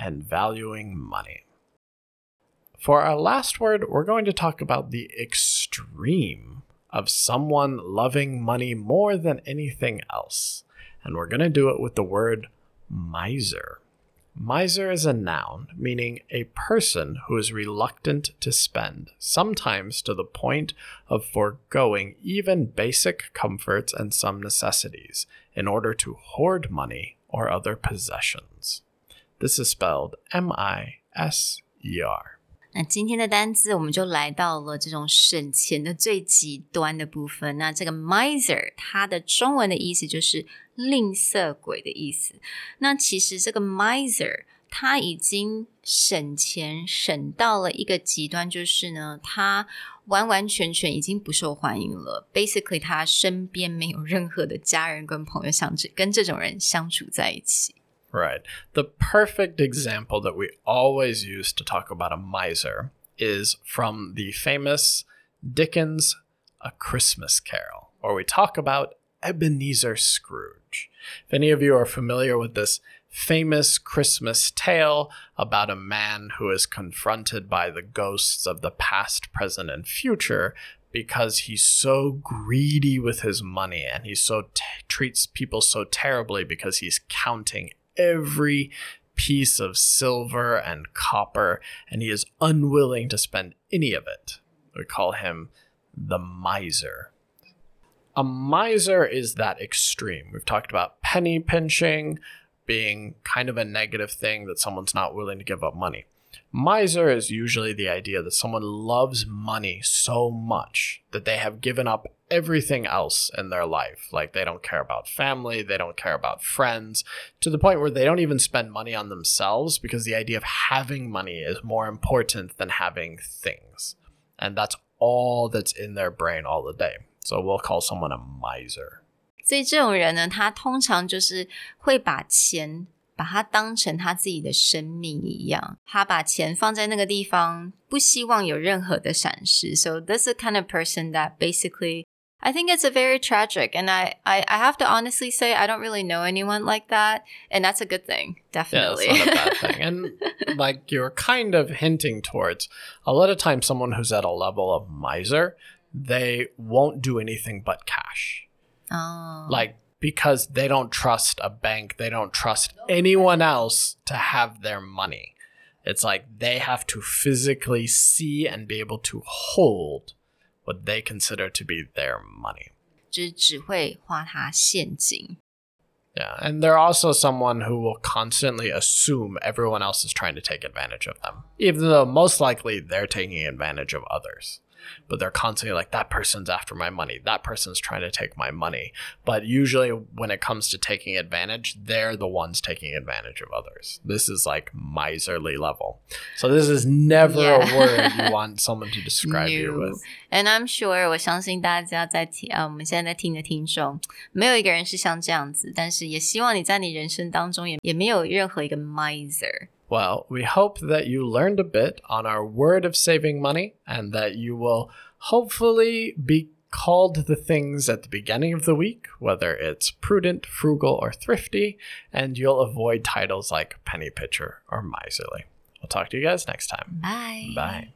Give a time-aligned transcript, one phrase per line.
[0.00, 1.44] and valuing money.
[2.78, 8.74] For our last word, we're going to talk about the extreme of someone loving money
[8.74, 10.64] more than anything else.
[11.04, 12.48] And we're going to do it with the word
[12.88, 13.80] miser.
[14.34, 20.24] Miser is a noun, meaning a person who is reluctant to spend, sometimes to the
[20.24, 20.72] point
[21.08, 27.76] of foregoing even basic comforts and some necessities, in order to hoard money or other
[27.76, 28.82] possessions.
[29.40, 32.38] This is spelled M I S E R.
[32.72, 37.56] 那今天的单字，我们就来到了这种省钱的最极端的部分。
[37.56, 42.34] 那这个 miser，它的中文的意思就是吝啬鬼的意思。
[42.78, 49.66] 那其实这个 miser，他已经省钱省到了一个极端，就是呢，他
[50.04, 52.28] 完完全全已经不受欢迎了。
[52.34, 57.74] Basically，他身边没有任何的家人跟朋友想跟这种人相处在一起。
[58.12, 58.40] Right.
[58.72, 64.32] The perfect example that we always use to talk about a miser is from the
[64.32, 65.04] famous
[65.48, 66.16] Dickens
[66.60, 70.90] A Christmas Carol, where we talk about Ebenezer Scrooge.
[71.26, 76.50] If any of you are familiar with this famous Christmas tale about a man who
[76.50, 80.54] is confronted by the ghosts of the past, present, and future
[80.92, 86.44] because he's so greedy with his money and he so t- treats people so terribly
[86.44, 88.70] because he's counting every
[89.14, 91.60] piece of silver and copper,
[91.90, 94.40] and he is unwilling to spend any of it.
[94.74, 95.50] We call him
[95.96, 97.12] the miser.
[98.16, 100.30] A miser is that extreme.
[100.32, 102.18] We've talked about penny pinching
[102.70, 106.04] being kind of a negative thing that someone's not willing to give up money.
[106.52, 111.88] Miser is usually the idea that someone loves money so much that they have given
[111.88, 114.06] up everything else in their life.
[114.12, 117.02] Like they don't care about family, they don't care about friends,
[117.40, 120.44] to the point where they don't even spend money on themselves because the idea of
[120.44, 123.96] having money is more important than having things.
[124.38, 126.98] And that's all that's in their brain all the day.
[127.24, 129.02] So we'll call someone a miser.
[129.49, 131.47] 所以这种人呢，他通常就是
[131.77, 139.75] 会把钱把它当成他自己的生命一样，他把钱放在那个地方，不希望有任何的闪失。
[139.75, 142.05] So this is the kind of person that basically
[142.39, 145.65] I think it's a very tragic, and I, I, I have to honestly say I
[145.65, 149.07] don't really know anyone like that, and that's a good thing, definitely.
[149.07, 149.81] Yeah, it's not a bad thing.
[149.81, 152.69] And like you're kind of hinting towards,
[153.03, 155.55] a lot of times someone who's at a level of miser,
[155.91, 158.47] they won't do anything but cash.
[158.90, 159.46] Oh.
[159.48, 164.80] Like because they don't trust a bank, they don't trust anyone else to have their
[164.80, 165.34] money.
[165.84, 170.14] It's like they have to physically see and be able to hold
[170.64, 172.72] what they consider to be their money.
[176.16, 180.64] Yeah, and they're also someone who will constantly assume everyone else is trying to take
[180.64, 184.60] advantage of them, even though most likely they're taking advantage of others
[185.07, 188.51] but they're constantly like that person's after my money that person's trying to take my
[188.51, 188.91] money
[189.23, 193.99] but usually when it comes to taking advantage they're the ones taking advantage of others
[194.05, 196.01] this is like miserly level
[196.35, 197.75] so this is never yeah.
[197.75, 200.01] a word you want someone to describe you with
[200.31, 203.99] and i'm sure 我相信大家在听呃我们现在在听的听众
[204.31, 213.74] 没有一个人是像这样子但是也希望你在你人生当中也也没有任何一个 miser well, we hope that you learned a bit on our word of saving money
[213.86, 219.08] and that you will hopefully be called the things at the beginning of the week,
[219.18, 221.78] whether it's prudent, frugal, or thrifty,
[222.12, 225.44] and you'll avoid titles like penny pincher or miserly.
[225.82, 227.00] We'll talk to you guys next time.
[227.02, 227.50] Bye.
[227.54, 227.92] Bye.